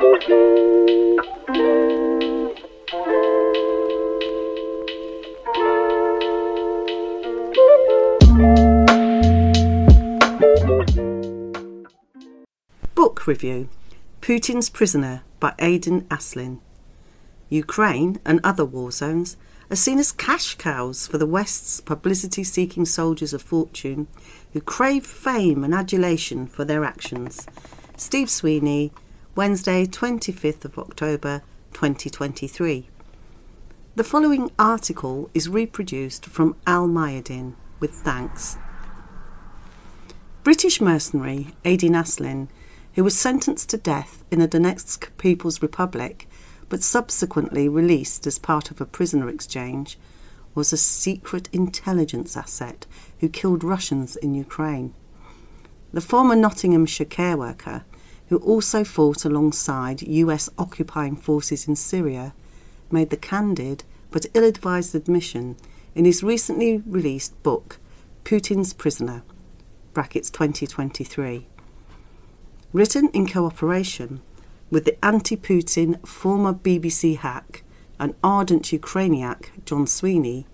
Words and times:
Book 0.00 0.16
review 13.26 13.68
Putin's 14.22 14.70
Prisoner 14.70 15.22
by 15.38 15.52
Aiden 15.58 16.06
Aslin. 16.08 16.60
Ukraine 17.50 18.18
and 18.24 18.40
other 18.42 18.64
war 18.64 18.90
zones 18.90 19.36
are 19.70 19.76
seen 19.76 19.98
as 19.98 20.12
cash 20.12 20.54
cows 20.54 21.06
for 21.06 21.18
the 21.18 21.26
West's 21.26 21.82
publicity 21.82 22.42
seeking 22.42 22.86
soldiers 22.86 23.34
of 23.34 23.42
fortune 23.42 24.06
who 24.54 24.62
crave 24.62 25.04
fame 25.04 25.62
and 25.62 25.74
adulation 25.74 26.46
for 26.46 26.64
their 26.64 26.86
actions. 26.86 27.46
Steve 27.98 28.30
Sweeney, 28.30 28.92
Wednesday, 29.36 29.86
25th 29.86 30.64
of 30.64 30.78
October 30.78 31.42
2023. 31.72 32.88
The 33.94 34.04
following 34.04 34.50
article 34.58 35.30
is 35.32 35.48
reproduced 35.48 36.26
from 36.26 36.56
Al 36.66 36.88
Mayadeen 36.88 37.54
with 37.78 37.92
thanks. 37.92 38.58
British 40.42 40.80
mercenary 40.80 41.54
Aiden 41.64 41.90
Aslin 41.90 42.48
who 42.94 43.04
was 43.04 43.16
sentenced 43.16 43.70
to 43.70 43.76
death 43.76 44.24
in 44.32 44.40
the 44.40 44.48
Donetsk 44.48 45.08
People's 45.16 45.62
Republic 45.62 46.28
but 46.70 46.82
subsequently 46.82 47.68
released 47.68 48.26
as 48.26 48.38
part 48.38 48.70
of 48.70 48.80
a 48.80 48.86
prisoner 48.86 49.28
exchange, 49.28 49.98
was 50.54 50.72
a 50.72 50.76
secret 50.76 51.48
intelligence 51.52 52.36
asset 52.36 52.86
who 53.18 53.28
killed 53.28 53.62
Russians 53.62 54.16
in 54.16 54.34
Ukraine. 54.34 54.94
The 55.92 56.00
former 56.00 56.36
Nottinghamshire 56.36 57.06
care 57.06 57.36
worker, 57.36 57.84
who 58.30 58.38
also 58.38 58.82
fought 58.82 59.24
alongside 59.24 60.02
US 60.02 60.48
occupying 60.56 61.16
forces 61.16 61.68
in 61.68 61.76
Syria, 61.76 62.32
made 62.90 63.10
the 63.10 63.16
candid 63.16 63.84
but 64.10 64.26
ill 64.34 64.44
advised 64.44 64.94
admission 64.94 65.56
in 65.94 66.04
his 66.04 66.22
recently 66.22 66.82
released 66.86 67.40
book, 67.42 67.78
Putin's 68.24 68.72
Prisoner, 68.72 69.22
brackets 69.92 70.30
2023 70.30 71.46
written 72.72 73.08
in 73.08 73.26
cooperation 73.26 74.20
with 74.70 74.84
the 74.84 75.04
anti 75.04 75.36
Putin 75.36 76.06
former 76.06 76.52
BBC 76.52 77.16
hack 77.16 77.64
and 77.98 78.14
ardent 78.22 78.72
Ukrainiac 78.72 79.50
John 79.64 79.86
Sweeney, 79.86 80.46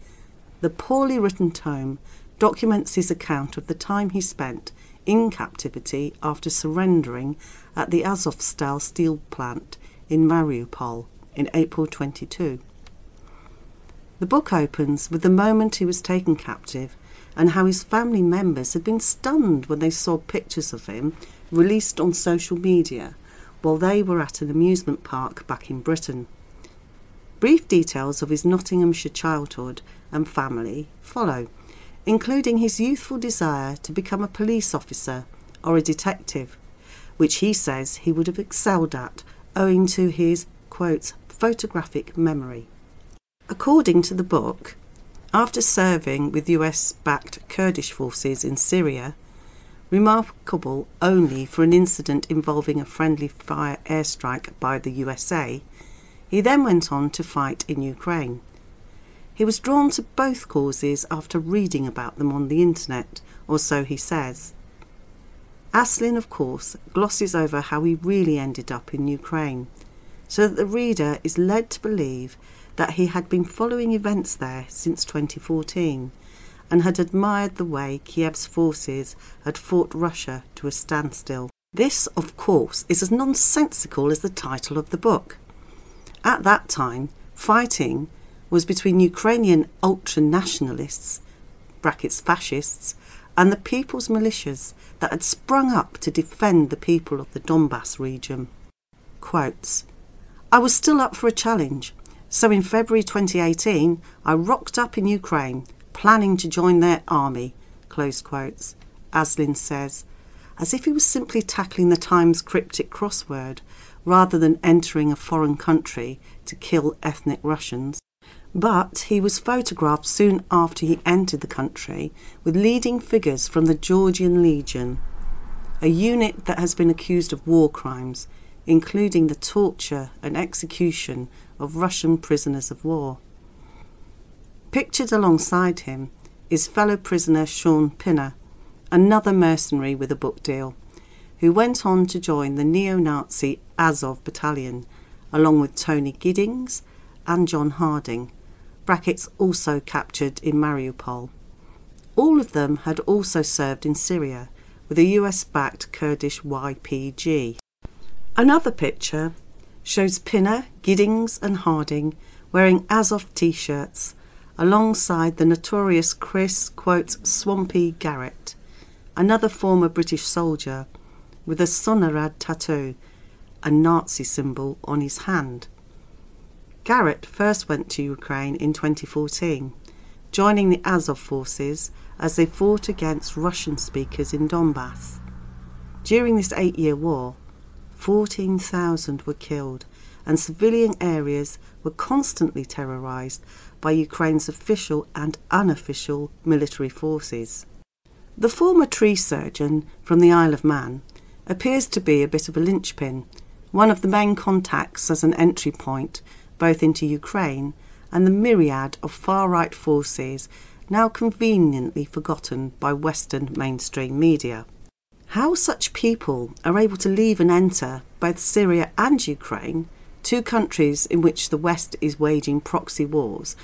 the 0.63 0.71
poorly 0.71 1.19
written 1.19 1.51
tome 1.51 1.99
documents 2.39 2.95
his 2.95 3.11
account 3.11 3.57
of 3.57 3.67
the 3.67 3.75
time 3.75 4.11
he 4.11 4.21
spent 4.21 4.73
in 5.07 5.31
captivity 5.31 6.13
after 6.23 6.51
surrendering 6.51 7.37
at 7.75 7.91
the 7.91 8.03
Azovstal 8.03 8.81
steel 8.81 9.21
plant 9.31 9.79
in 10.09 10.29
Mariupol 10.29 11.07
in 11.35 11.49
April 11.55 11.87
22. 11.87 12.59
The 14.19 14.27
book 14.27 14.53
opens 14.53 15.11
with 15.11 15.23
the 15.23 15.31
moment 15.31 15.77
he 15.77 15.85
was 15.85 16.01
taken 16.01 16.37
captive 16.37 16.97
and 17.37 17.51
how 17.51 17.67
his 17.67 17.83
family 17.83 18.23
members 18.23 18.73
had 18.73 18.83
been 18.83 19.01
stunned 19.01 19.67
when 19.67 19.79
they 19.79 19.91
saw 19.91 20.17
pictures 20.17 20.73
of 20.73 20.87
him 20.87 21.15
released 21.51 22.01
on 22.01 22.13
social 22.15 22.57
media 22.57 23.15
while 23.63 23.77
they 23.77 24.03
were 24.03 24.21
at 24.21 24.41
an 24.41 24.51
amusement 24.51 25.05
park 25.05 25.47
back 25.47 25.69
in 25.69 25.81
Britain. 25.81 26.27
Brief 27.41 27.69
details 27.69 28.23
of 28.23 28.31
his 28.31 28.45
Nottinghamshire 28.45 29.13
childhood 29.13 29.83
and 30.11 30.27
family 30.27 30.89
follow, 31.03 31.49
including 32.07 32.59
his 32.59 32.79
youthful 32.79 33.19
desire 33.19 33.77
to 33.77 33.93
become 33.93 34.23
a 34.23 34.29
police 34.29 34.75
officer 34.75 35.25
or 35.65 35.77
a 35.77 35.83
detective, 35.83 36.57
which 37.17 37.37
he 37.37 37.53
says 37.53 37.97
he 37.97 38.13
would 38.13 38.29
have 38.29 38.39
excelled 38.39 38.95
at 38.95 39.25
owing 39.57 39.87
to 39.87 40.09
his, 40.09 40.47
quote, 40.71 41.13
photographic 41.29 42.17
memory. 42.17 42.69
According 43.49 44.03
to 44.03 44.15
the 44.15 44.23
book, 44.23 44.77
after 45.35 45.61
serving 45.61 46.33
with 46.33 46.49
US 46.49 46.93
backed 46.93 47.47
Kurdish 47.49 47.93
forces 47.93 48.45
in 48.45 48.57
Syria, 48.57 49.15
remarkable 49.91 50.87
only 51.03 51.45
for 51.45 51.63
an 51.63 51.73
incident 51.73 52.27
involving 52.31 52.81
a 52.81 52.85
friendly 52.85 53.29
fire 53.29 53.79
airstrike 53.87 54.51
by 54.61 54.79
the 54.79 54.91
USA, 54.93 55.61
he 56.29 56.41
then 56.41 56.65
went 56.65 56.91
on 56.91 57.11
to 57.11 57.23
fight 57.23 57.65
in 57.69 57.83
Ukraine. 57.83 58.41
He 59.37 59.45
was 59.45 59.59
drawn 59.59 59.91
to 59.91 60.03
both 60.03 60.49
causes 60.49 61.05
after 61.11 61.39
reading 61.39 61.87
about 61.87 62.17
them 62.17 62.33
on 62.33 62.49
the 62.49 62.63
internet, 62.63 63.21
or 63.47 63.59
so 63.59 63.85
he 63.85 63.99
says. 63.99 64.55
Aslin, 65.75 66.17
of 66.17 66.31
course, 66.31 66.75
glosses 66.95 67.35
over 67.35 67.61
how 67.61 67.85
he 67.85 67.97
really 67.97 68.39
ended 68.39 68.73
up 68.73 68.95
in 68.95 69.07
Ukraine, 69.07 69.67
so 70.27 70.49
that 70.49 70.57
the 70.57 70.65
reader 70.65 71.19
is 71.23 71.37
led 71.37 71.69
to 71.69 71.83
believe 71.83 72.39
that 72.77 72.93
he 72.93 73.07
had 73.09 73.29
been 73.29 73.45
following 73.45 73.93
events 73.93 74.35
there 74.35 74.65
since 74.69 75.05
2014 75.05 76.13
and 76.71 76.83
had 76.83 76.99
admired 76.99 77.57
the 77.57 77.65
way 77.65 78.01
Kiev's 78.07 78.47
forces 78.47 79.17
had 79.45 79.59
fought 79.59 79.95
Russia 79.95 80.45
to 80.55 80.67
a 80.67 80.73
standstill. 80.73 81.51
This, 81.75 82.07
of 82.17 82.39
course, 82.39 82.87
is 82.89 83.03
as 83.03 83.11
nonsensical 83.11 84.11
as 84.11 84.21
the 84.21 84.31
title 84.31 84.79
of 84.79 84.89
the 84.89 84.97
book. 84.97 85.37
At 86.25 86.43
that 86.45 86.71
time, 86.71 87.11
fighting 87.35 88.09
was 88.57 88.65
between 88.65 89.01
Ukrainian 89.01 89.69
ultra 89.83 90.23
nationalists, 90.23 91.21
brackets 91.83 92.23
fascists, 92.23 92.95
and 93.37 93.53
the 93.53 93.59
people's 93.75 94.09
militias 94.09 94.73
that 95.01 95.11
had 95.11 95.23
sprung 95.23 95.71
up 95.73 95.99
to 95.99 96.11
defend 96.11 96.71
the 96.71 96.85
people 96.91 97.21
of 97.21 97.31
the 97.35 97.41
Donbass 97.41 97.99
region. 97.99 98.49
Quotes, 99.21 99.85
I 100.51 100.59
was 100.59 100.75
still 100.75 101.03
up 101.03 101.15
for 101.15 101.29
a 101.29 101.43
challenge, 101.45 101.93
so 102.31 102.51
in 102.51 102.63
February 102.63 103.03
2018 103.03 104.01
I 104.25 104.33
rocked 104.33 104.79
up 104.79 104.97
in 104.97 105.07
Ukraine 105.07 105.67
planning 105.93 106.39
to 106.39 106.49
join 106.49 106.81
their 106.81 107.03
army, 107.09 107.53
close 107.91 108.23
quotes, 108.23 108.75
Aslin 109.13 109.55
says, 109.55 110.07
as 110.59 110.73
if 110.73 110.87
he 110.87 110.93
was 110.93 111.05
simply 111.05 111.43
tackling 111.43 111.91
the 111.91 111.99
Times 111.99 112.41
cryptic 112.41 112.89
crossword 112.89 113.59
rather 114.07 114.39
than 114.39 114.59
entering 114.63 115.13
a 115.13 115.17
foreign 115.29 115.59
country 115.59 116.19
to 116.47 116.57
kill 116.57 116.97
ethnic 117.03 117.41
Russians. 117.43 118.01
But 118.57 119.01
he 119.09 119.21
was 119.21 119.39
photographed 119.39 120.07
soon 120.07 120.43
after 120.51 120.87
he 120.87 120.99
entered 121.05 121.43
the 121.43 121.47
country 121.47 122.11
with 122.43 122.57
leading 122.57 123.01
figures 123.01 123.47
from 123.47 123.67
the 123.67 123.75
Georgian 123.75 124.41
Legion, 124.43 124.99
a 125.83 125.89
unit 125.89 126.47
that 126.47 126.59
has 126.59 126.75
been 126.75 126.89
accused 126.89 127.35
of 127.35 127.47
war 127.47 127.69
crimes, 127.69 128.29
including 128.67 129.27
the 129.27 129.35
torture 129.35 130.09
and 130.23 130.39
execution 130.39 131.29
of 131.61 131.77
Russian 131.77 132.17
prisoners 132.17 132.71
of 132.71 132.83
war. 132.83 133.19
Pictured 134.71 135.13
alongside 135.13 135.81
him 135.81 136.11
is 136.49 136.67
fellow 136.67 136.97
prisoner 136.97 137.45
Sean 137.45 137.91
Pinner, 137.91 138.37
another 138.91 139.35
mercenary 139.35 139.95
with 139.95 140.11
a 140.11 140.17
book 140.17 140.43
deal, 140.43 140.75
who 141.41 141.53
went 141.53 141.85
on 141.85 142.07
to 142.07 142.19
join 142.19 142.55
the 142.55 142.65
neo 142.65 142.97
Nazi 142.97 143.61
Azov 143.79 144.25
battalion, 144.25 144.87
along 145.31 145.61
with 145.61 145.75
Tony 145.75 146.13
Giddings 146.13 146.83
and 147.27 147.47
John 147.47 147.69
Harding, 147.69 148.33
brackets 148.87 149.29
also 149.37 149.81
captured 149.81 150.41
in 150.43 150.55
Mariupol. 150.55 151.29
All 152.15 152.41
of 152.41 152.53
them 152.53 152.77
had 152.77 153.01
also 153.01 153.43
served 153.43 153.85
in 153.85 153.95
Syria 153.95 154.49
with 154.89 154.99
a 154.99 155.05
US 155.21 155.45
backed 155.45 155.93
Kurdish 155.93 156.41
YPG. 156.43 157.59
Another 158.37 158.71
picture 158.71 159.35
shows 159.83 160.19
Pinner, 160.19 160.67
Giddings, 160.83 161.39
and 161.43 161.59
Harding 161.59 162.15
wearing 162.53 162.87
Azov 162.89 163.33
t 163.35 163.53
shirts 163.53 164.15
alongside 164.59 165.37
the 165.37 165.45
notorious 165.45 166.15
Chris, 166.15 166.69
quote, 166.71 167.27
Swampy 167.27 167.93
Garrett, 167.99 168.55
another 169.17 169.49
former 169.49 169.89
British 169.89 170.23
soldier 170.23 170.87
with 171.45 171.61
a 171.61 171.65
Sonnenrad 171.65 172.35
tattoo, 172.39 172.95
a 173.63 173.71
Nazi 173.71 174.25
symbol 174.25 174.79
on 174.85 175.01
his 175.01 175.19
hand. 175.19 175.69
Garrett 176.87 177.27
first 177.27 177.69
went 177.69 177.91
to 177.91 178.03
Ukraine 178.05 178.55
in 178.55 178.73
2014, 178.73 179.73
joining 180.31 180.69
the 180.69 180.81
Azov 180.85 181.19
forces 181.19 181.91
as 182.17 182.37
they 182.37 182.47
fought 182.47 182.89
against 182.89 183.37
Russian 183.37 183.77
speakers 183.77 184.33
in 184.33 184.47
Donbass. 184.47 185.19
During 186.05 186.37
this 186.37 186.53
eight 186.53 186.79
year 186.79 186.95
war, 186.95 187.35
14,000 187.91 189.23
were 189.23 189.35
killed, 189.35 189.85
and 190.25 190.39
civilian 190.39 190.95
areas 191.01 191.59
were 191.83 191.91
constantly 191.91 192.65
terrorised 192.65 193.43
by 193.81 193.91
Ukraine's 193.91 194.49
official 194.49 195.09
and 195.13 195.39
unofficial 195.51 196.31
military 196.45 196.89
forces. 196.89 197.67
The 198.39 198.49
former 198.49 198.87
tree 198.87 199.17
surgeon 199.17 199.85
from 200.03 200.21
the 200.21 200.31
Isle 200.31 200.55
of 200.55 200.63
Man 200.63 201.03
appears 201.49 201.89
to 201.89 202.01
be 202.01 202.23
a 202.23 202.29
bit 202.29 202.49
of 202.49 202.57
a 202.57 202.61
linchpin, 202.61 203.25
one 203.73 203.91
of 203.91 204.03
the 204.03 204.09
main 204.09 204.37
contacts 204.37 205.11
as 205.11 205.25
an 205.25 205.35
entry 205.35 205.73
point 205.73 206.23
both 206.59 206.83
into 206.83 207.07
Ukraine 207.07 207.75
and 208.13 208.27
the 208.27 208.31
myriad 208.31 208.99
of 209.03 209.13
far 209.13 209.49
right 209.49 209.75
forces 209.75 210.49
now 210.89 211.09
conveniently 211.09 212.05
forgotten 212.05 212.71
by 212.81 212.93
Western 212.93 213.53
mainstream 213.57 214.19
media. 214.19 214.65
How 215.29 215.55
such 215.55 215.93
people 215.93 216.53
are 216.65 216.79
able 216.79 216.97
to 216.99 217.09
leave 217.09 217.41
and 217.41 217.51
enter 217.51 218.03
both 218.21 218.39
Syria 218.39 218.91
and 218.97 219.27
Ukraine, 219.27 219.89
two 220.23 220.43
countries 220.43 221.07
in 221.07 221.21
which 221.21 221.51
the 221.51 221.57
West 221.57 221.97
is 222.01 222.21
waging 222.21 222.61
proxy 222.61 223.05
wars, 223.05 223.57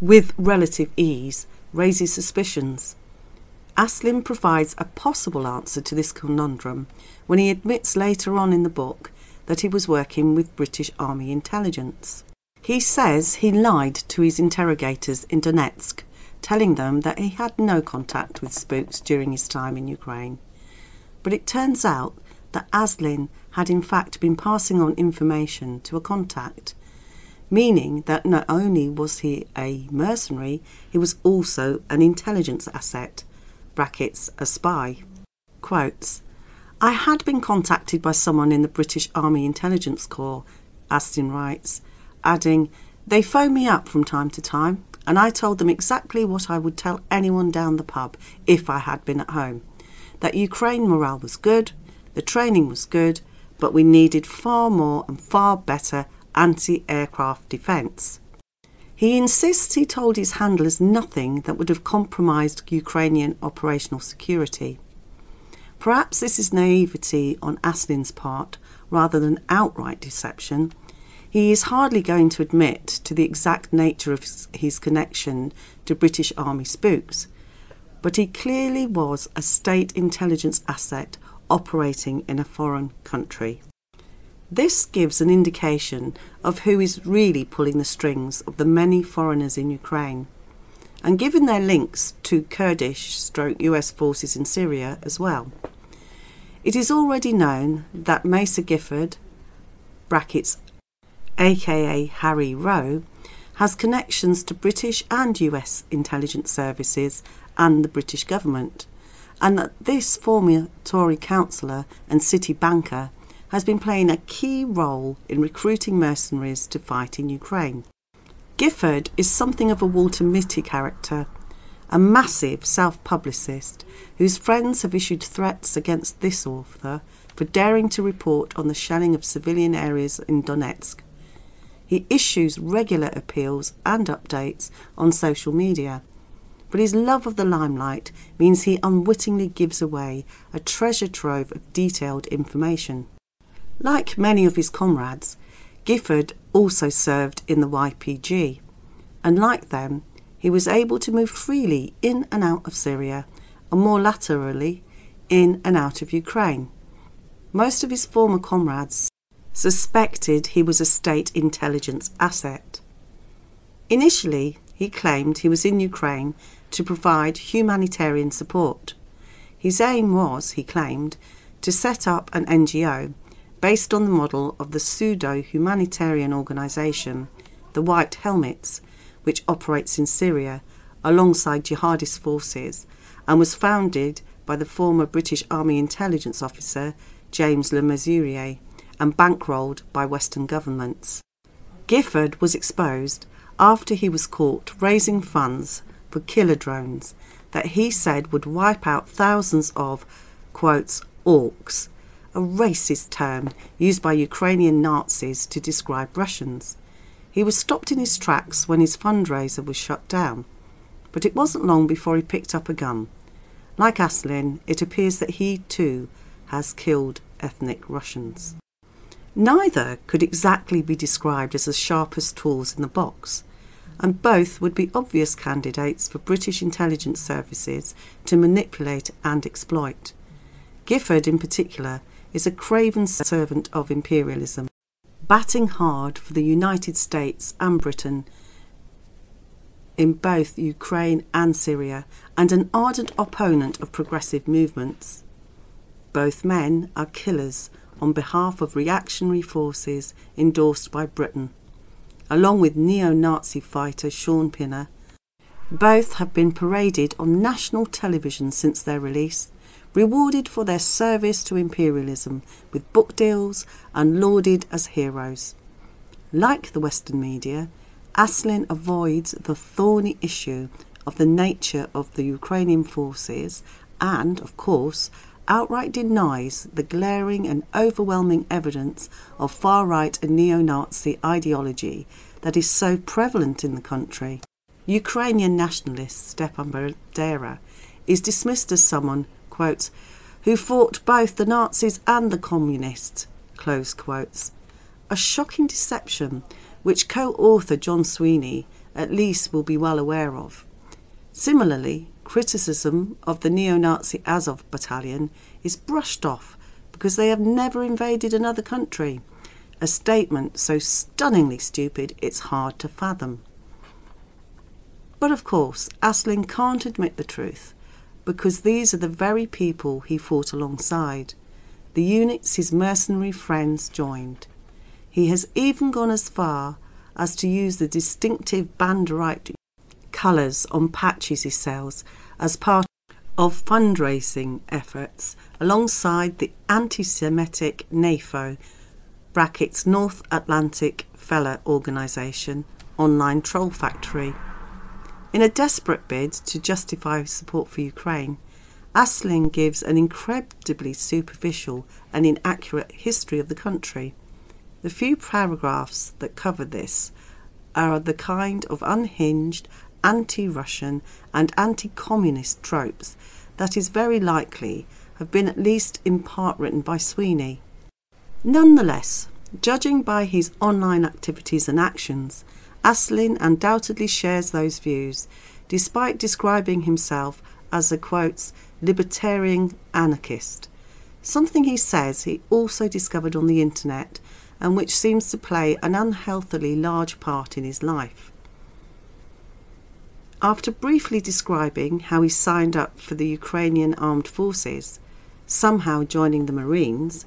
with 0.00 0.32
relative 0.36 0.90
ease, 0.96 1.46
raises 1.72 2.12
suspicions. 2.12 2.96
Aslin 3.76 4.22
provides 4.22 4.74
a 4.76 4.84
possible 4.84 5.46
answer 5.46 5.80
to 5.80 5.94
this 5.94 6.12
conundrum 6.12 6.86
when 7.26 7.38
he 7.38 7.50
admits 7.50 7.96
later 7.96 8.36
on 8.36 8.52
in 8.52 8.62
the 8.62 8.68
book 8.68 9.10
that 9.50 9.62
he 9.62 9.68
was 9.68 9.88
working 9.88 10.32
with 10.36 10.54
British 10.54 10.92
Army 10.96 11.32
intelligence. 11.32 12.22
He 12.62 12.78
says 12.78 13.34
he 13.34 13.50
lied 13.50 13.96
to 13.96 14.22
his 14.22 14.38
interrogators 14.38 15.24
in 15.24 15.40
Donetsk, 15.40 16.04
telling 16.40 16.76
them 16.76 17.00
that 17.00 17.18
he 17.18 17.30
had 17.30 17.58
no 17.58 17.82
contact 17.82 18.42
with 18.42 18.52
spooks 18.52 19.00
during 19.00 19.32
his 19.32 19.48
time 19.48 19.76
in 19.76 19.88
Ukraine. 19.88 20.38
But 21.24 21.32
it 21.32 21.48
turns 21.48 21.84
out 21.84 22.14
that 22.52 22.70
Aslin 22.70 23.28
had 23.58 23.68
in 23.68 23.82
fact 23.82 24.20
been 24.20 24.36
passing 24.36 24.80
on 24.80 24.92
information 24.92 25.80
to 25.80 25.96
a 25.96 26.00
contact, 26.00 26.76
meaning 27.50 28.02
that 28.02 28.24
not 28.24 28.44
only 28.48 28.88
was 28.88 29.18
he 29.18 29.48
a 29.58 29.88
mercenary, 29.90 30.62
he 30.88 30.96
was 30.96 31.16
also 31.24 31.82
an 31.90 32.02
intelligence 32.02 32.68
asset, 32.68 33.24
brackets, 33.74 34.30
a 34.38 34.46
spy. 34.46 34.98
Quotes, 35.60 36.22
I 36.80 36.92
had 36.92 37.24
been 37.24 37.40
contacted 37.40 38.00
by 38.00 38.12
someone 38.12 38.52
in 38.52 38.62
the 38.62 38.68
British 38.68 39.10
Army 39.14 39.44
Intelligence 39.44 40.06
Corps, 40.06 40.44
Aslin 40.90 41.30
writes, 41.30 41.82
adding, 42.24 42.70
They 43.06 43.22
phone 43.22 43.54
me 43.54 43.66
up 43.66 43.88
from 43.88 44.04
time 44.04 44.30
to 44.30 44.40
time, 44.40 44.84
and 45.06 45.18
I 45.18 45.30
told 45.30 45.58
them 45.58 45.68
exactly 45.68 46.24
what 46.24 46.48
I 46.48 46.58
would 46.58 46.76
tell 46.76 47.00
anyone 47.10 47.50
down 47.50 47.76
the 47.76 47.84
pub 47.84 48.16
if 48.46 48.70
I 48.70 48.78
had 48.78 49.04
been 49.04 49.20
at 49.20 49.30
home 49.30 49.62
that 50.20 50.34
Ukraine 50.34 50.86
morale 50.86 51.18
was 51.18 51.36
good, 51.36 51.72
the 52.14 52.22
training 52.22 52.68
was 52.68 52.84
good, 52.84 53.20
but 53.58 53.74
we 53.74 53.82
needed 53.82 54.26
far 54.26 54.70
more 54.70 55.04
and 55.08 55.20
far 55.20 55.56
better 55.56 56.06
anti 56.34 56.84
aircraft 56.88 57.48
defence. 57.48 58.20
He 58.94 59.16
insists 59.16 59.74
he 59.74 59.86
told 59.86 60.16
his 60.16 60.32
handlers 60.32 60.80
nothing 60.80 61.40
that 61.42 61.56
would 61.56 61.70
have 61.70 61.84
compromised 61.84 62.70
Ukrainian 62.70 63.36
operational 63.42 64.00
security. 64.00 64.78
Perhaps 65.80 66.20
this 66.20 66.38
is 66.38 66.52
naivety 66.52 67.38
on 67.40 67.58
Aslin's 67.64 68.10
part 68.10 68.58
rather 68.90 69.18
than 69.18 69.40
outright 69.48 69.98
deception. 69.98 70.74
He 71.28 71.52
is 71.52 71.62
hardly 71.64 72.02
going 72.02 72.28
to 72.30 72.42
admit 72.42 72.86
to 72.86 73.14
the 73.14 73.24
exact 73.24 73.72
nature 73.72 74.12
of 74.12 74.22
his 74.52 74.78
connection 74.78 75.52
to 75.86 75.94
British 75.94 76.34
Army 76.36 76.64
spooks, 76.64 77.28
but 78.02 78.16
he 78.16 78.26
clearly 78.26 78.86
was 78.86 79.26
a 79.34 79.40
state 79.40 79.92
intelligence 79.92 80.62
asset 80.68 81.16
operating 81.48 82.24
in 82.28 82.38
a 82.38 82.44
foreign 82.44 82.92
country. 83.02 83.62
This 84.50 84.84
gives 84.84 85.22
an 85.22 85.30
indication 85.30 86.14
of 86.44 86.60
who 86.60 86.78
is 86.78 87.06
really 87.06 87.44
pulling 87.46 87.78
the 87.78 87.84
strings 87.86 88.42
of 88.42 88.58
the 88.58 88.66
many 88.66 89.02
foreigners 89.02 89.56
in 89.56 89.70
Ukraine. 89.70 90.26
And 91.02 91.18
given 91.18 91.46
their 91.46 91.60
links 91.60 92.14
to 92.24 92.42
Kurdish 92.42 93.16
stroke 93.16 93.60
US 93.62 93.90
forces 93.90 94.36
in 94.36 94.44
Syria 94.44 94.98
as 95.02 95.18
well. 95.18 95.50
It 96.62 96.76
is 96.76 96.90
already 96.90 97.32
known 97.32 97.86
that 97.94 98.24
Macer 98.24 98.62
Gifford, 98.62 99.16
brackets, 100.10 100.58
aka 101.38 102.06
Harry 102.06 102.54
Rowe, 102.54 103.02
has 103.54 103.74
connections 103.74 104.42
to 104.44 104.54
British 104.54 105.02
and 105.10 105.40
US 105.40 105.84
intelligence 105.90 106.50
services 106.50 107.22
and 107.56 107.84
the 107.84 107.88
British 107.88 108.24
government, 108.24 108.86
and 109.40 109.58
that 109.58 109.72
this 109.80 110.16
former 110.16 110.68
Tory 110.84 111.16
councillor 111.16 111.86
and 112.08 112.22
city 112.22 112.52
banker 112.52 113.10
has 113.48 113.64
been 113.64 113.78
playing 113.78 114.10
a 114.10 114.16
key 114.16 114.64
role 114.64 115.16
in 115.28 115.40
recruiting 115.40 115.98
mercenaries 115.98 116.66
to 116.68 116.78
fight 116.78 117.18
in 117.18 117.28
Ukraine. 117.28 117.84
Gifford 118.60 119.08
is 119.16 119.30
something 119.30 119.70
of 119.70 119.80
a 119.80 119.86
Walter 119.86 120.22
Mitty 120.22 120.60
character, 120.60 121.26
a 121.88 121.98
massive 121.98 122.66
self 122.66 123.02
publicist 123.04 123.86
whose 124.18 124.36
friends 124.36 124.82
have 124.82 124.94
issued 124.94 125.22
threats 125.22 125.78
against 125.78 126.20
this 126.20 126.46
author 126.46 127.00
for 127.34 127.46
daring 127.46 127.88
to 127.88 128.02
report 128.02 128.52
on 128.58 128.68
the 128.68 128.74
shelling 128.74 129.14
of 129.14 129.24
civilian 129.24 129.74
areas 129.74 130.18
in 130.28 130.42
Donetsk. 130.42 130.98
He 131.86 132.04
issues 132.10 132.58
regular 132.58 133.08
appeals 133.14 133.72
and 133.86 134.08
updates 134.08 134.70
on 134.98 135.10
social 135.10 135.54
media, 135.54 136.02
but 136.68 136.80
his 136.80 136.94
love 136.94 137.26
of 137.26 137.36
the 137.36 137.46
limelight 137.46 138.12
means 138.38 138.64
he 138.64 138.78
unwittingly 138.82 139.48
gives 139.48 139.80
away 139.80 140.26
a 140.52 140.60
treasure 140.60 141.08
trove 141.08 141.50
of 141.52 141.72
detailed 141.72 142.26
information. 142.26 143.06
Like 143.78 144.18
many 144.18 144.44
of 144.44 144.56
his 144.56 144.68
comrades, 144.68 145.38
Gifford 145.84 146.34
also 146.52 146.88
served 146.88 147.42
in 147.48 147.60
the 147.60 147.68
YPG, 147.68 148.60
and 149.24 149.38
like 149.38 149.68
them, 149.68 150.02
he 150.38 150.50
was 150.50 150.68
able 150.68 150.98
to 150.98 151.12
move 151.12 151.30
freely 151.30 151.94
in 152.02 152.26
and 152.32 152.42
out 152.42 152.66
of 152.66 152.74
Syria, 152.74 153.26
and 153.70 153.80
more 153.80 154.00
laterally, 154.00 154.82
in 155.28 155.60
and 155.64 155.76
out 155.76 156.02
of 156.02 156.12
Ukraine. 156.12 156.70
Most 157.52 157.84
of 157.84 157.90
his 157.90 158.06
former 158.06 158.38
comrades 158.38 159.08
suspected 159.52 160.48
he 160.48 160.62
was 160.62 160.80
a 160.80 160.84
state 160.84 161.30
intelligence 161.34 162.10
asset. 162.20 162.80
Initially, 163.88 164.58
he 164.74 164.88
claimed 164.88 165.38
he 165.38 165.48
was 165.48 165.64
in 165.64 165.80
Ukraine 165.80 166.34
to 166.70 166.84
provide 166.84 167.38
humanitarian 167.52 168.30
support. 168.30 168.94
His 169.58 169.80
aim 169.80 170.14
was, 170.14 170.52
he 170.52 170.62
claimed, 170.62 171.16
to 171.60 171.72
set 171.72 172.06
up 172.06 172.30
an 172.32 172.46
NGO 172.46 173.12
based 173.60 173.92
on 173.92 174.04
the 174.04 174.10
model 174.10 174.56
of 174.58 174.70
the 174.70 174.80
pseudo 174.80 175.42
humanitarian 175.42 176.32
organisation, 176.32 177.28
the 177.72 177.82
White 177.82 178.16
Helmets, 178.16 178.80
which 179.22 179.44
operates 179.46 179.98
in 179.98 180.06
Syria 180.06 180.62
alongside 181.04 181.64
jihadist 181.64 182.18
forces 182.18 182.86
and 183.28 183.38
was 183.38 183.54
founded 183.54 184.22
by 184.46 184.56
the 184.56 184.64
former 184.64 185.06
British 185.06 185.44
Army 185.50 185.78
intelligence 185.78 186.42
officer 186.42 186.94
James 187.30 187.72
Le 187.72 187.82
Mesurier 187.82 188.58
and 188.98 189.16
bankrolled 189.16 189.82
by 189.92 190.04
Western 190.04 190.46
governments. 190.46 191.22
Gifford 191.86 192.40
was 192.40 192.54
exposed 192.54 193.26
after 193.58 193.94
he 193.94 194.08
was 194.08 194.26
caught 194.26 194.80
raising 194.80 195.20
funds 195.20 195.82
for 196.10 196.20
killer 196.20 196.54
drones 196.54 197.14
that 197.52 197.66
he 197.66 197.90
said 197.90 198.32
would 198.32 198.46
wipe 198.46 198.86
out 198.86 199.08
thousands 199.08 199.72
of, 199.76 200.06
quotes, 200.52 201.02
orcs, 201.26 201.88
a 202.34 202.40
racist 202.40 203.10
term 203.10 203.50
used 203.78 204.02
by 204.02 204.12
Ukrainian 204.12 204.80
Nazis 204.80 205.46
to 205.46 205.60
describe 205.60 206.16
Russians. 206.16 206.76
He 207.30 207.42
was 207.42 207.56
stopped 207.56 207.92
in 207.92 207.98
his 207.98 208.18
tracks 208.18 208.68
when 208.68 208.80
his 208.80 208.96
fundraiser 208.96 209.64
was 209.64 209.76
shut 209.76 210.06
down, 210.08 210.44
but 211.12 211.24
it 211.24 211.34
wasn't 211.34 211.66
long 211.66 211.86
before 211.86 212.16
he 212.16 212.22
picked 212.22 212.54
up 212.54 212.68
a 212.68 212.74
gun. 212.74 213.08
Like 213.76 213.96
Aslin, 213.96 214.60
it 214.66 214.82
appears 214.82 215.18
that 215.18 215.36
he 215.40 215.58
too 215.68 216.08
has 216.46 216.72
killed 216.72 217.20
ethnic 217.40 217.88
Russians. 217.88 218.56
Neither 219.34 219.98
could 220.06 220.22
exactly 220.22 220.82
be 220.82 220.96
described 220.96 221.54
as 221.54 221.64
the 221.64 221.72
sharpest 221.72 222.36
tools 222.36 222.74
in 222.74 222.82
the 222.82 222.88
box 222.88 223.44
and 224.00 224.22
both 224.22 224.60
would 224.60 224.74
be 224.74 224.90
obvious 224.94 225.34
candidates 225.34 226.08
for 226.08 226.18
British 226.18 226.62
intelligence 226.62 227.20
services 227.20 227.94
to 228.24 228.36
manipulate 228.36 229.10
and 229.22 229.44
exploit. 229.44 230.12
Gifford, 230.86 231.28
in 231.28 231.38
particular, 231.38 232.00
is 232.32 232.46
a 232.46 232.50
craven 232.50 233.06
servant 233.06 233.68
of 233.72 233.90
imperialism, 233.90 234.68
batting 235.26 235.68
hard 235.68 236.18
for 236.18 236.32
the 236.32 236.44
United 236.44 236.96
States 236.96 237.54
and 237.60 237.80
Britain 237.80 238.24
in 239.96 240.14
both 240.14 240.58
Ukraine 240.58 241.24
and 241.34 241.54
Syria, 241.54 242.06
and 242.36 242.52
an 242.52 242.70
ardent 242.72 243.12
opponent 243.18 243.78
of 243.80 243.92
progressive 243.92 244.48
movements. 244.48 245.24
Both 246.12 246.44
men 246.44 246.90
are 246.96 247.06
killers 247.06 247.70
on 248.00 248.12
behalf 248.12 248.62
of 248.62 248.76
reactionary 248.76 249.42
forces 249.42 250.14
endorsed 250.38 250.90
by 250.90 251.04
Britain 251.04 251.50
along 252.30 252.60
with 252.60 252.76
neo-Nazi 252.76 253.58
fighter 253.58 254.08
Sean 254.08 254.50
Pinner. 254.50 254.88
Both 255.70 256.14
have 256.14 256.32
been 256.32 256.52
paraded 256.52 257.14
on 257.18 257.42
national 257.42 257.86
television 257.86 258.52
since 258.52 258.80
their 258.82 259.00
release, 259.00 259.50
rewarded 259.94 260.48
for 260.48 260.64
their 260.64 260.78
service 260.78 261.42
to 261.44 261.56
imperialism 261.56 262.42
with 262.72 262.92
book 262.92 263.16
deals 263.16 263.66
and 263.94 264.20
lauded 264.20 264.66
as 264.70 264.88
heroes. 264.88 265.54
Like 266.32 266.72
the 266.72 266.80
Western 266.80 267.20
media, 267.20 267.68
Aslin 268.14 268.66
avoids 268.70 269.32
the 269.32 269.54
thorny 269.54 270.16
issue 270.20 270.68
of 271.06 271.16
the 271.16 271.26
nature 271.26 271.88
of 271.94 272.14
the 272.14 272.24
Ukrainian 272.24 272.84
forces 272.84 273.62
and, 274.00 274.40
of 274.40 274.56
course, 274.56 275.10
outright 275.48 275.90
denies 275.90 276.68
the 276.72 276.82
glaring 276.82 277.46
and 277.48 277.64
overwhelming 277.74 278.46
evidence 278.50 279.10
of 279.38 279.50
far 279.50 279.86
right 279.86 280.18
and 280.22 280.36
neo 280.36 280.60
Nazi 280.60 281.18
ideology 281.24 282.06
that 282.42 282.56
is 282.56 282.70
so 282.70 282.96
prevalent 282.96 283.64
in 283.64 283.74
the 283.74 283.80
country. 283.80 284.40
Ukrainian 284.86 285.56
nationalist 285.56 286.28
Stepan 286.28 286.70
Bandera 286.72 287.58
is 288.06 288.20
dismissed 288.20 288.72
as 288.72 288.82
someone, 288.82 289.26
quote, 289.60 289.90
who 290.44 290.56
fought 290.56 291.04
both 291.04 291.36
the 291.36 291.44
Nazis 291.44 292.00
and 292.06 292.30
the 292.30 292.38
Communists. 292.38 293.26
Close 293.58 293.92
quotes. 293.92 294.52
A 295.10 295.16
shocking 295.16 295.66
deception 295.66 296.44
which 296.82 297.08
co 297.08 297.32
author 297.32 297.76
John 297.76 298.02
Sweeney 298.02 298.66
at 298.94 299.12
least 299.12 299.52
will 299.52 299.62
be 299.62 299.76
well 299.76 299.98
aware 299.98 300.34
of. 300.34 300.64
Similarly, 301.32 302.08
criticism 302.24 303.18
of 303.24 303.40
the 303.40 303.50
neo 303.50 303.76
Nazi 303.76 304.22
Azov 304.24 304.64
battalion 304.70 305.28
is 305.62 305.76
brushed 305.76 306.24
off 306.24 306.56
because 306.90 307.16
they 307.16 307.28
have 307.28 307.40
never 307.40 307.84
invaded 307.84 308.32
another 308.32 308.62
country, 308.62 309.20
a 309.78 309.86
statement 309.86 310.58
so 310.58 310.78
stunningly 310.78 311.58
stupid 311.58 312.14
it's 312.22 312.48
hard 312.48 312.78
to 312.78 312.88
fathom. 312.88 313.42
But 315.18 315.30
of 315.30 315.44
course, 315.44 315.90
Aslin 316.02 316.48
can't 316.48 316.86
admit 316.86 317.18
the 317.18 317.24
truth 317.24 317.74
because 318.32 318.60
these 318.60 318.94
are 318.94 318.98
the 318.98 319.08
very 319.08 319.44
people 319.44 319.98
he 320.02 320.16
fought 320.16 320.52
alongside, 320.52 321.34
the 321.94 322.02
units 322.04 322.54
his 322.54 322.72
mercenary 322.72 323.32
friends 323.32 323.88
joined. 323.88 324.46
He 325.10 325.26
has 325.30 325.48
even 325.56 325.90
gone 325.90 326.12
as 326.12 326.28
far 326.28 326.78
as 327.16 327.34
to 327.34 327.48
use 327.48 327.78
the 327.78 327.88
distinctive 327.88 328.78
Banderite 328.78 329.52
colours 330.12 330.64
on 330.70 330.90
patches 330.90 331.42
he 331.42 331.50
sells 331.50 332.04
as 332.38 332.54
part 332.54 332.86
of 333.36 333.64
fundraising 333.64 334.60
efforts 334.68 335.34
alongside 335.58 336.38
the 336.38 336.52
anti-Semitic 336.68 337.84
NAFO 337.92 338.56
brackets 339.32 339.84
North 339.88 340.22
Atlantic 340.30 341.06
Fella 341.14 341.58
organisation 341.66 342.64
online 342.96 343.42
troll 343.42 343.70
factory. 343.70 344.34
In 345.32 345.42
a 345.42 345.48
desperate 345.48 346.08
bid 346.08 346.32
to 346.32 346.58
justify 346.58 347.22
support 347.22 347.68
for 347.68 347.82
Ukraine, 347.82 348.38
Aslin 348.96 349.52
gives 349.52 349.80
an 349.80 349.96
incredibly 349.96 350.92
superficial 350.92 351.86
and 352.12 352.26
inaccurate 352.26 352.90
history 352.90 353.38
of 353.38 353.48
the 353.48 353.54
country. 353.54 354.12
The 354.82 354.90
few 354.90 355.16
paragraphs 355.16 356.14
that 356.18 356.34
cover 356.34 356.64
this 356.64 357.12
are 357.76 358.00
the 358.00 358.14
kind 358.14 358.64
of 358.64 358.82
unhinged, 358.84 359.68
anti 360.02 360.48
Russian, 360.48 361.00
and 361.32 361.52
anti 361.56 361.90
communist 361.94 362.60
tropes 362.64 363.16
that 363.56 363.76
is 363.76 363.88
very 363.88 364.18
likely 364.18 364.84
have 365.20 365.30
been 365.30 365.48
at 365.48 365.58
least 365.58 366.00
in 366.04 366.24
part 366.24 366.58
written 366.58 366.80
by 366.80 366.96
Sweeney. 366.96 367.60
Nonetheless, 368.42 369.28
judging 369.60 370.02
by 370.02 370.24
his 370.24 370.50
online 370.60 371.04
activities 371.04 371.68
and 371.68 371.78
actions, 371.78 372.44
Aslin 372.82 373.36
undoubtedly 373.40 374.06
shares 374.06 374.50
those 374.50 374.78
views, 374.78 375.28
despite 375.68 376.18
describing 376.18 376.82
himself 376.82 377.42
as 377.72 377.92
a 377.92 377.98
quotes, 377.98 378.52
libertarian 378.80 379.76
anarchist, 379.92 380.68
something 381.22 381.64
he 381.64 381.76
says 381.76 382.24
he 382.24 382.40
also 382.48 382.88
discovered 382.88 383.36
on 383.36 383.46
the 383.46 383.60
internet 383.60 384.18
and 384.60 384.76
which 384.76 384.96
seems 384.96 385.30
to 385.30 385.38
play 385.38 385.76
an 385.82 385.94
unhealthily 385.94 386.74
large 386.74 387.20
part 387.20 387.56
in 387.56 387.64
his 387.64 387.82
life. 387.82 388.32
After 390.42 390.70
briefly 390.70 391.20
describing 391.20 392.00
how 392.00 392.22
he 392.22 392.30
signed 392.30 392.76
up 392.76 392.98
for 392.98 393.14
the 393.14 393.28
Ukrainian 393.28 393.94
armed 393.94 394.26
forces, 394.26 394.98
somehow 395.46 396.04
joining 396.04 396.46
the 396.46 396.52
Marines, 396.52 397.26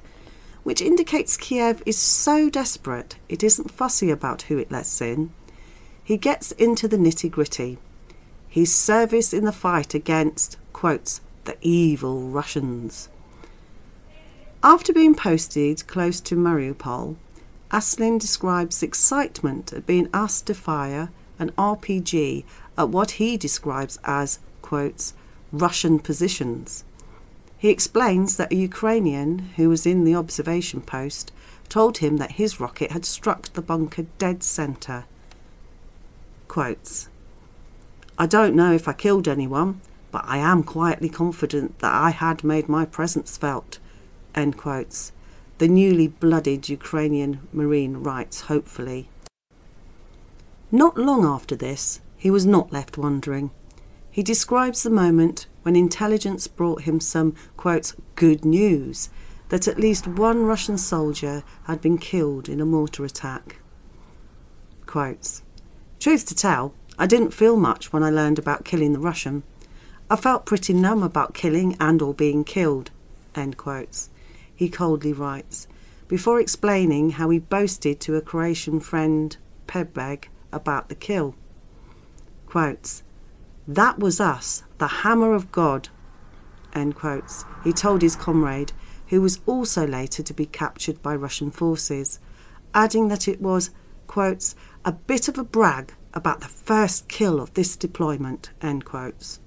which 0.64 0.82
indicates 0.82 1.36
Kiev 1.36 1.82
is 1.86 1.98
so 1.98 2.50
desperate 2.50 3.16
it 3.28 3.44
isn't 3.44 3.70
fussy 3.70 4.10
about 4.10 4.42
who 4.42 4.58
it 4.58 4.72
lets 4.72 5.00
in, 5.00 5.30
he 6.04 6.18
gets 6.18 6.52
into 6.52 6.86
the 6.86 6.98
nitty 6.98 7.30
gritty. 7.30 7.78
His 8.48 8.72
service 8.72 9.32
in 9.32 9.44
the 9.44 9.52
fight 9.52 9.94
against, 9.94 10.58
quotes, 10.74 11.22
the 11.44 11.56
evil 11.62 12.28
Russians. 12.28 13.08
After 14.62 14.92
being 14.92 15.14
posted 15.14 15.86
close 15.86 16.20
to 16.20 16.36
Mariupol, 16.36 17.16
Aslin 17.70 18.20
describes 18.20 18.82
excitement 18.82 19.72
at 19.72 19.86
being 19.86 20.08
asked 20.14 20.46
to 20.46 20.54
fire 20.54 21.10
an 21.38 21.50
RPG 21.52 22.44
at 22.78 22.88
what 22.90 23.12
he 23.12 23.36
describes 23.36 23.98
as, 24.04 24.38
quotes, 24.62 25.14
Russian 25.52 25.98
positions. 25.98 26.84
He 27.58 27.70
explains 27.70 28.36
that 28.36 28.52
a 28.52 28.56
Ukrainian 28.56 29.38
who 29.56 29.68
was 29.70 29.86
in 29.86 30.04
the 30.04 30.14
observation 30.14 30.82
post 30.82 31.32
told 31.68 31.98
him 31.98 32.18
that 32.18 32.32
his 32.32 32.60
rocket 32.60 32.92
had 32.92 33.04
struck 33.04 33.52
the 33.52 33.62
bunker 33.62 34.06
dead 34.18 34.42
centre 34.42 35.06
quotes. 36.54 37.08
I 38.16 38.26
don't 38.26 38.54
know 38.54 38.72
if 38.72 38.86
I 38.86 38.92
killed 38.92 39.26
anyone, 39.26 39.80
but 40.12 40.22
I 40.24 40.38
am 40.38 40.62
quietly 40.62 41.08
confident 41.08 41.80
that 41.80 41.92
I 41.92 42.10
had 42.10 42.44
made 42.44 42.68
my 42.68 42.84
presence 42.84 43.36
felt. 43.36 43.80
End 44.36 44.56
quotes. 44.56 45.10
The 45.58 45.66
newly 45.66 46.06
blooded 46.06 46.68
Ukrainian 46.68 47.40
Marine 47.52 48.04
writes 48.04 48.42
hopefully. 48.42 49.08
Not 50.70 50.96
long 50.96 51.24
after 51.24 51.56
this, 51.56 52.00
he 52.16 52.30
was 52.30 52.46
not 52.46 52.72
left 52.72 52.96
wondering. 52.96 53.50
He 54.08 54.22
describes 54.22 54.84
the 54.84 54.90
moment 54.90 55.48
when 55.62 55.74
intelligence 55.74 56.46
brought 56.46 56.82
him 56.82 57.00
some, 57.00 57.34
good 58.14 58.44
news 58.44 59.08
that 59.48 59.66
at 59.66 59.80
least 59.80 60.06
one 60.06 60.44
Russian 60.44 60.78
soldier 60.78 61.42
had 61.64 61.80
been 61.80 61.98
killed 61.98 62.48
in 62.48 62.60
a 62.60 62.64
mortar 62.64 63.04
attack. 63.04 63.56
Quotes, 64.86 65.42
Truth 66.04 66.26
to 66.26 66.34
tell, 66.34 66.74
I 66.98 67.06
didn't 67.06 67.32
feel 67.32 67.56
much 67.56 67.90
when 67.90 68.02
I 68.02 68.10
learned 68.10 68.38
about 68.38 68.66
killing 68.66 68.92
the 68.92 68.98
Russian. 68.98 69.42
I 70.10 70.16
felt 70.16 70.44
pretty 70.44 70.74
numb 70.74 71.02
about 71.02 71.32
killing 71.32 71.78
and 71.80 72.02
or 72.02 72.12
being 72.12 72.44
killed. 72.44 72.90
End 73.34 73.56
quotes. 73.56 74.10
He 74.54 74.68
coldly 74.68 75.14
writes, 75.14 75.66
before 76.06 76.38
explaining 76.38 77.12
how 77.12 77.30
he 77.30 77.38
boasted 77.38 78.00
to 78.00 78.16
a 78.16 78.20
Croatian 78.20 78.80
friend, 78.80 79.34
Prebeg, 79.66 80.24
about 80.52 80.90
the 80.90 80.94
kill. 80.94 81.36
Quotes, 82.44 83.02
that 83.66 83.98
was 83.98 84.20
us, 84.20 84.62
the 84.76 85.00
hammer 85.00 85.32
of 85.32 85.50
God. 85.50 85.88
End 86.74 86.94
quotes. 86.94 87.46
He 87.64 87.72
told 87.72 88.02
his 88.02 88.14
comrade, 88.14 88.74
who 89.06 89.22
was 89.22 89.40
also 89.46 89.86
later 89.86 90.22
to 90.22 90.34
be 90.34 90.44
captured 90.44 91.00
by 91.00 91.16
Russian 91.16 91.50
forces, 91.50 92.18
adding 92.74 93.08
that 93.08 93.26
it 93.26 93.40
was, 93.40 93.70
quotes, 94.06 94.54
a 94.84 94.92
bit 94.92 95.28
of 95.28 95.38
a 95.38 95.44
brag 95.44 95.94
about 96.12 96.40
the 96.40 96.48
first 96.48 97.08
kill 97.08 97.40
of 97.40 97.54
this 97.54 97.76
deployment, 97.76 98.50
end 98.62 98.84
quotes. 98.84 99.40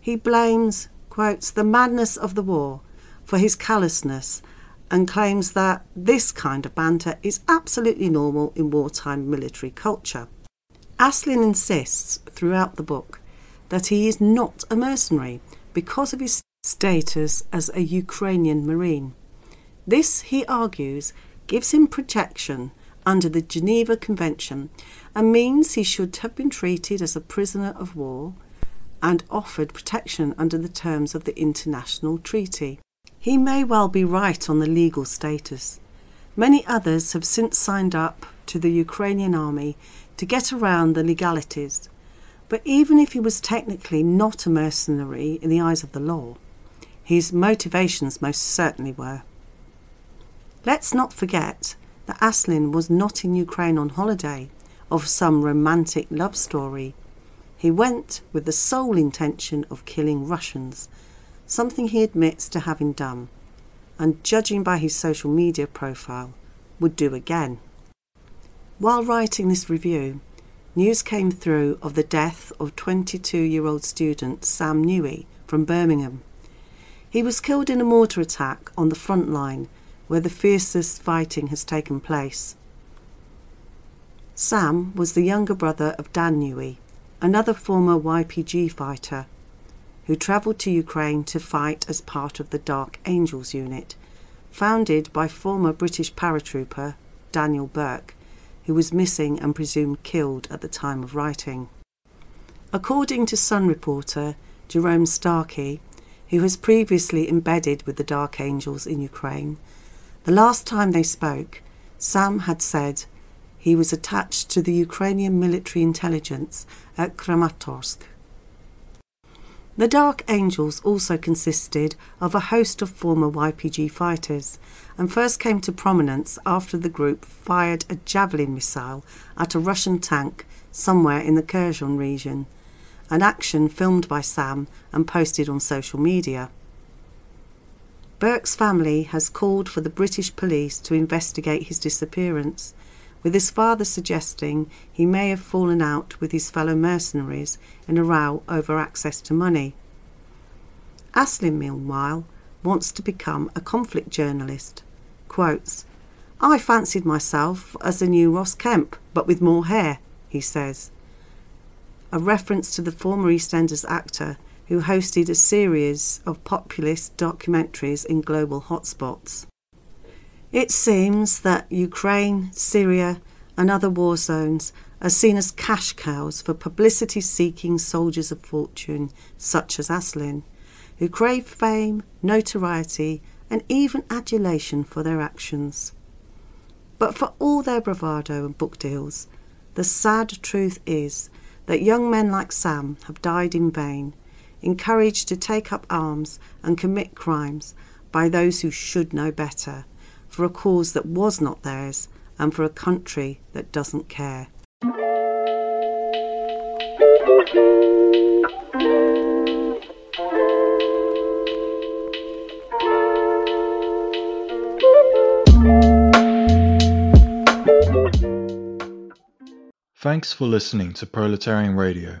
He 0.00 0.16
blames, 0.16 0.88
quotes, 1.08 1.50
the 1.50 1.64
madness 1.64 2.16
of 2.16 2.34
the 2.34 2.42
war 2.42 2.80
for 3.24 3.38
his 3.38 3.56
callousness 3.56 4.42
and 4.90 5.06
claims 5.06 5.52
that 5.52 5.84
this 5.94 6.32
kind 6.32 6.66
of 6.66 6.74
banter 6.74 7.18
is 7.22 7.40
absolutely 7.48 8.08
normal 8.08 8.52
in 8.56 8.70
wartime 8.70 9.30
military 9.30 9.70
culture. 9.70 10.26
Aslin 10.98 11.42
insists 11.42 12.18
throughout 12.28 12.76
the 12.76 12.82
book 12.82 13.20
that 13.68 13.86
he 13.86 14.08
is 14.08 14.20
not 14.20 14.64
a 14.70 14.76
mercenary 14.76 15.40
because 15.72 16.12
of 16.12 16.20
his 16.20 16.42
status 16.62 17.44
as 17.52 17.70
a 17.74 17.80
Ukrainian 17.80 18.66
Marine. 18.66 19.14
This, 19.86 20.22
he 20.22 20.44
argues, 20.46 21.12
gives 21.46 21.72
him 21.72 21.86
protection 21.86 22.72
under 23.06 23.28
the 23.28 23.42
Geneva 23.42 23.96
Convention 23.96 24.70
and 25.14 25.32
means 25.32 25.74
he 25.74 25.82
should 25.82 26.16
have 26.16 26.34
been 26.34 26.50
treated 26.50 27.02
as 27.02 27.16
a 27.16 27.20
prisoner 27.20 27.74
of 27.78 27.96
war 27.96 28.34
and 29.02 29.24
offered 29.30 29.74
protection 29.74 30.34
under 30.36 30.58
the 30.58 30.68
terms 30.68 31.14
of 31.14 31.24
the 31.24 31.38
international 31.38 32.18
treaty. 32.18 32.78
He 33.18 33.36
may 33.36 33.64
well 33.64 33.88
be 33.88 34.04
right 34.04 34.48
on 34.48 34.60
the 34.60 34.66
legal 34.66 35.04
status. 35.04 35.80
Many 36.36 36.66
others 36.66 37.12
have 37.12 37.24
since 37.24 37.58
signed 37.58 37.94
up 37.94 38.26
to 38.46 38.58
the 38.58 38.70
Ukrainian 38.70 39.34
army 39.34 39.76
to 40.16 40.26
get 40.26 40.52
around 40.52 40.94
the 40.94 41.04
legalities. 41.04 41.88
But 42.48 42.62
even 42.64 42.98
if 42.98 43.12
he 43.12 43.20
was 43.20 43.40
technically 43.40 44.02
not 44.02 44.46
a 44.46 44.50
mercenary 44.50 45.38
in 45.42 45.50
the 45.50 45.60
eyes 45.60 45.82
of 45.82 45.92
the 45.92 46.00
law, 46.00 46.36
his 47.02 47.32
motivations 47.32 48.22
most 48.22 48.42
certainly 48.42 48.92
were. 48.92 49.22
Let's 50.64 50.92
not 50.92 51.12
forget 51.12 51.74
that 52.10 52.20
Aslin 52.20 52.72
was 52.72 52.90
not 52.90 53.24
in 53.24 53.36
Ukraine 53.36 53.78
on 53.78 53.90
holiday 53.90 54.48
of 54.90 55.06
some 55.06 55.44
romantic 55.44 56.08
love 56.10 56.34
story. 56.34 56.92
He 57.56 57.70
went 57.70 58.20
with 58.32 58.46
the 58.46 58.52
sole 58.52 58.96
intention 58.96 59.64
of 59.70 59.84
killing 59.84 60.26
Russians, 60.26 60.88
something 61.46 61.86
he 61.86 62.02
admits 62.02 62.48
to 62.48 62.60
having 62.60 62.94
done, 62.94 63.28
and 63.96 64.24
judging 64.24 64.64
by 64.64 64.78
his 64.78 64.96
social 64.96 65.30
media 65.30 65.68
profile, 65.68 66.32
would 66.80 66.96
do 66.96 67.14
again. 67.14 67.60
While 68.80 69.04
writing 69.04 69.46
this 69.46 69.70
review, 69.70 70.20
news 70.74 71.02
came 71.02 71.30
through 71.30 71.78
of 71.80 71.94
the 71.94 72.02
death 72.02 72.50
of 72.58 72.74
22 72.74 73.38
year 73.38 73.66
old 73.66 73.84
student 73.84 74.44
Sam 74.44 74.84
Newey 74.84 75.26
from 75.46 75.64
Birmingham. 75.64 76.22
He 77.08 77.22
was 77.22 77.40
killed 77.40 77.70
in 77.70 77.80
a 77.80 77.84
mortar 77.84 78.20
attack 78.20 78.72
on 78.76 78.88
the 78.88 79.02
front 79.06 79.30
line 79.30 79.68
where 80.10 80.18
the 80.18 80.28
fiercest 80.28 81.00
fighting 81.00 81.46
has 81.46 81.62
taken 81.62 82.00
place. 82.00 82.56
Sam 84.34 84.92
was 84.96 85.12
the 85.12 85.22
younger 85.22 85.54
brother 85.54 85.94
of 86.00 86.12
Dan 86.12 86.40
Newey, 86.40 86.78
another 87.22 87.54
former 87.54 87.96
YPG 87.96 88.72
fighter. 88.72 89.26
who 90.06 90.16
travelled 90.16 90.58
to 90.58 90.70
Ukraine 90.72 91.22
to 91.22 91.38
fight 91.38 91.88
as 91.88 92.00
part 92.00 92.40
of 92.40 92.50
the 92.50 92.58
Dark 92.58 92.98
Angels 93.06 93.54
unit, 93.54 93.94
founded 94.50 95.12
by 95.12 95.28
former 95.28 95.72
British 95.72 96.12
paratrooper 96.14 96.96
Daniel 97.30 97.68
Burke, 97.68 98.16
who 98.64 98.74
was 98.74 98.92
missing 98.92 99.38
and 99.38 99.54
presumed 99.54 100.02
killed 100.02 100.48
at 100.50 100.60
the 100.60 100.74
time 100.82 101.04
of 101.04 101.14
writing. 101.14 101.68
According 102.72 103.26
to 103.26 103.36
Sun 103.36 103.68
reporter 103.68 104.34
Jerome 104.66 105.06
Starkey, 105.06 105.80
who 106.30 106.40
has 106.40 106.56
previously 106.56 107.28
embedded 107.28 107.84
with 107.84 107.94
the 107.94 108.10
Dark 108.16 108.40
Angels 108.40 108.88
in 108.88 109.00
Ukraine, 109.00 109.56
the 110.24 110.32
last 110.32 110.66
time 110.66 110.92
they 110.92 111.02
spoke, 111.02 111.62
Sam 111.98 112.40
had 112.40 112.60
said 112.62 113.04
he 113.58 113.74
was 113.76 113.92
attached 113.92 114.48
to 114.50 114.62
the 114.62 114.72
Ukrainian 114.72 115.38
military 115.38 115.82
intelligence 115.82 116.66
at 116.96 117.16
Kramatorsk. 117.16 117.98
The 119.76 119.88
Dark 119.88 120.24
Angels 120.28 120.80
also 120.80 121.16
consisted 121.16 121.94
of 122.20 122.34
a 122.34 122.48
host 122.52 122.82
of 122.82 122.90
former 122.90 123.30
YPG 123.30 123.90
fighters 123.90 124.58
and 124.98 125.10
first 125.10 125.40
came 125.40 125.60
to 125.62 125.72
prominence 125.72 126.38
after 126.44 126.76
the 126.76 126.90
group 126.90 127.24
fired 127.24 127.86
a 127.88 127.94
Javelin 128.04 128.54
missile 128.54 129.04
at 129.38 129.54
a 129.54 129.58
Russian 129.58 129.98
tank 129.98 130.46
somewhere 130.70 131.20
in 131.20 131.34
the 131.34 131.42
Kherson 131.42 131.96
region, 131.96 132.44
an 133.08 133.22
action 133.22 133.70
filmed 133.70 134.06
by 134.06 134.20
Sam 134.20 134.66
and 134.92 135.06
posted 135.08 135.48
on 135.48 135.60
social 135.60 135.98
media. 135.98 136.50
Burke's 138.20 138.54
family 138.54 139.04
has 139.04 139.30
called 139.30 139.66
for 139.66 139.80
the 139.80 139.88
British 139.88 140.36
police 140.36 140.78
to 140.80 140.92
investigate 140.92 141.68
his 141.68 141.78
disappearance, 141.78 142.74
with 143.22 143.32
his 143.32 143.50
father 143.50 143.86
suggesting 143.86 144.70
he 144.92 145.06
may 145.06 145.30
have 145.30 145.40
fallen 145.40 145.80
out 145.80 146.20
with 146.20 146.30
his 146.30 146.50
fellow 146.50 146.76
mercenaries 146.76 147.56
in 147.88 147.96
a 147.96 148.04
row 148.04 148.42
over 148.46 148.78
access 148.78 149.22
to 149.22 149.32
money. 149.32 149.74
Aslin, 151.14 151.54
meanwhile, 151.54 152.26
wants 152.62 152.92
to 152.92 153.00
become 153.00 153.50
a 153.56 153.60
conflict 153.60 154.10
journalist. 154.10 154.82
Quotes, 155.28 155.86
I 156.42 156.58
fancied 156.58 157.06
myself 157.06 157.74
as 157.82 158.02
a 158.02 158.06
new 158.06 158.36
Ross 158.36 158.54
Kemp, 158.54 158.96
but 159.14 159.26
with 159.26 159.40
more 159.40 159.64
hair, 159.64 159.98
he 160.28 160.42
says. 160.42 160.90
A 162.12 162.18
reference 162.18 162.76
to 162.76 162.82
the 162.82 162.92
former 162.92 163.32
EastEnders 163.32 163.88
actor 163.88 164.36
who 164.70 164.80
hosted 164.80 165.28
a 165.28 165.34
series 165.34 166.20
of 166.24 166.44
populist 166.44 167.16
documentaries 167.16 168.06
in 168.06 168.20
global 168.20 168.60
hotspots. 168.60 169.44
It 170.52 170.70
seems 170.70 171.40
that 171.40 171.66
Ukraine, 171.72 172.52
Syria, 172.52 173.20
and 173.56 173.68
other 173.68 173.90
war 173.90 174.16
zones 174.16 174.72
are 175.02 175.10
seen 175.10 175.36
as 175.36 175.50
cash 175.50 175.94
cows 175.94 176.40
for 176.40 176.54
publicity 176.54 177.20
seeking 177.20 177.78
soldiers 177.78 178.30
of 178.30 178.42
fortune, 178.42 179.10
such 179.36 179.80
as 179.80 179.88
Aslin, 179.88 180.44
who 180.98 181.08
crave 181.08 181.48
fame, 181.48 182.04
notoriety, 182.22 183.22
and 183.50 183.64
even 183.68 184.04
adulation 184.08 184.84
for 184.84 185.02
their 185.02 185.20
actions. 185.20 185.94
But 186.96 187.18
for 187.18 187.32
all 187.40 187.62
their 187.62 187.80
bravado 187.80 188.46
and 188.46 188.56
book 188.56 188.78
deals, 188.78 189.26
the 189.74 189.82
sad 189.82 190.28
truth 190.42 190.78
is 190.86 191.28
that 191.66 191.82
young 191.82 192.08
men 192.08 192.30
like 192.30 192.52
Sam 192.52 192.98
have 193.08 193.20
died 193.20 193.56
in 193.56 193.72
vain 193.72 194.14
encouraged 194.62 195.28
to 195.28 195.36
take 195.36 195.72
up 195.72 195.86
arms 195.88 196.38
and 196.62 196.78
commit 196.78 197.14
crimes 197.14 197.74
by 198.12 198.28
those 198.28 198.60
who 198.60 198.70
should 198.70 199.12
know 199.12 199.30
better, 199.30 199.84
for 200.28 200.44
a 200.44 200.50
cause 200.50 200.92
that 200.92 201.06
was 201.06 201.40
not 201.40 201.62
theirs 201.62 202.08
and 202.38 202.54
for 202.54 202.64
a 202.64 202.68
country 202.68 203.40
that 203.52 203.72
doesn't 203.72 204.08
care. 204.08 204.48
Thanks 220.02 220.32
for 220.32 220.46
listening 220.46 220.94
to 220.94 221.06
Proletarian 221.06 221.76
Radio. 221.76 222.20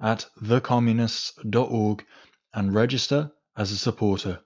at 0.00 0.26
thecommunists.org 0.42 2.04
and 2.54 2.74
register 2.74 3.30
as 3.56 3.70
a 3.72 3.76
supporter. 3.76 4.40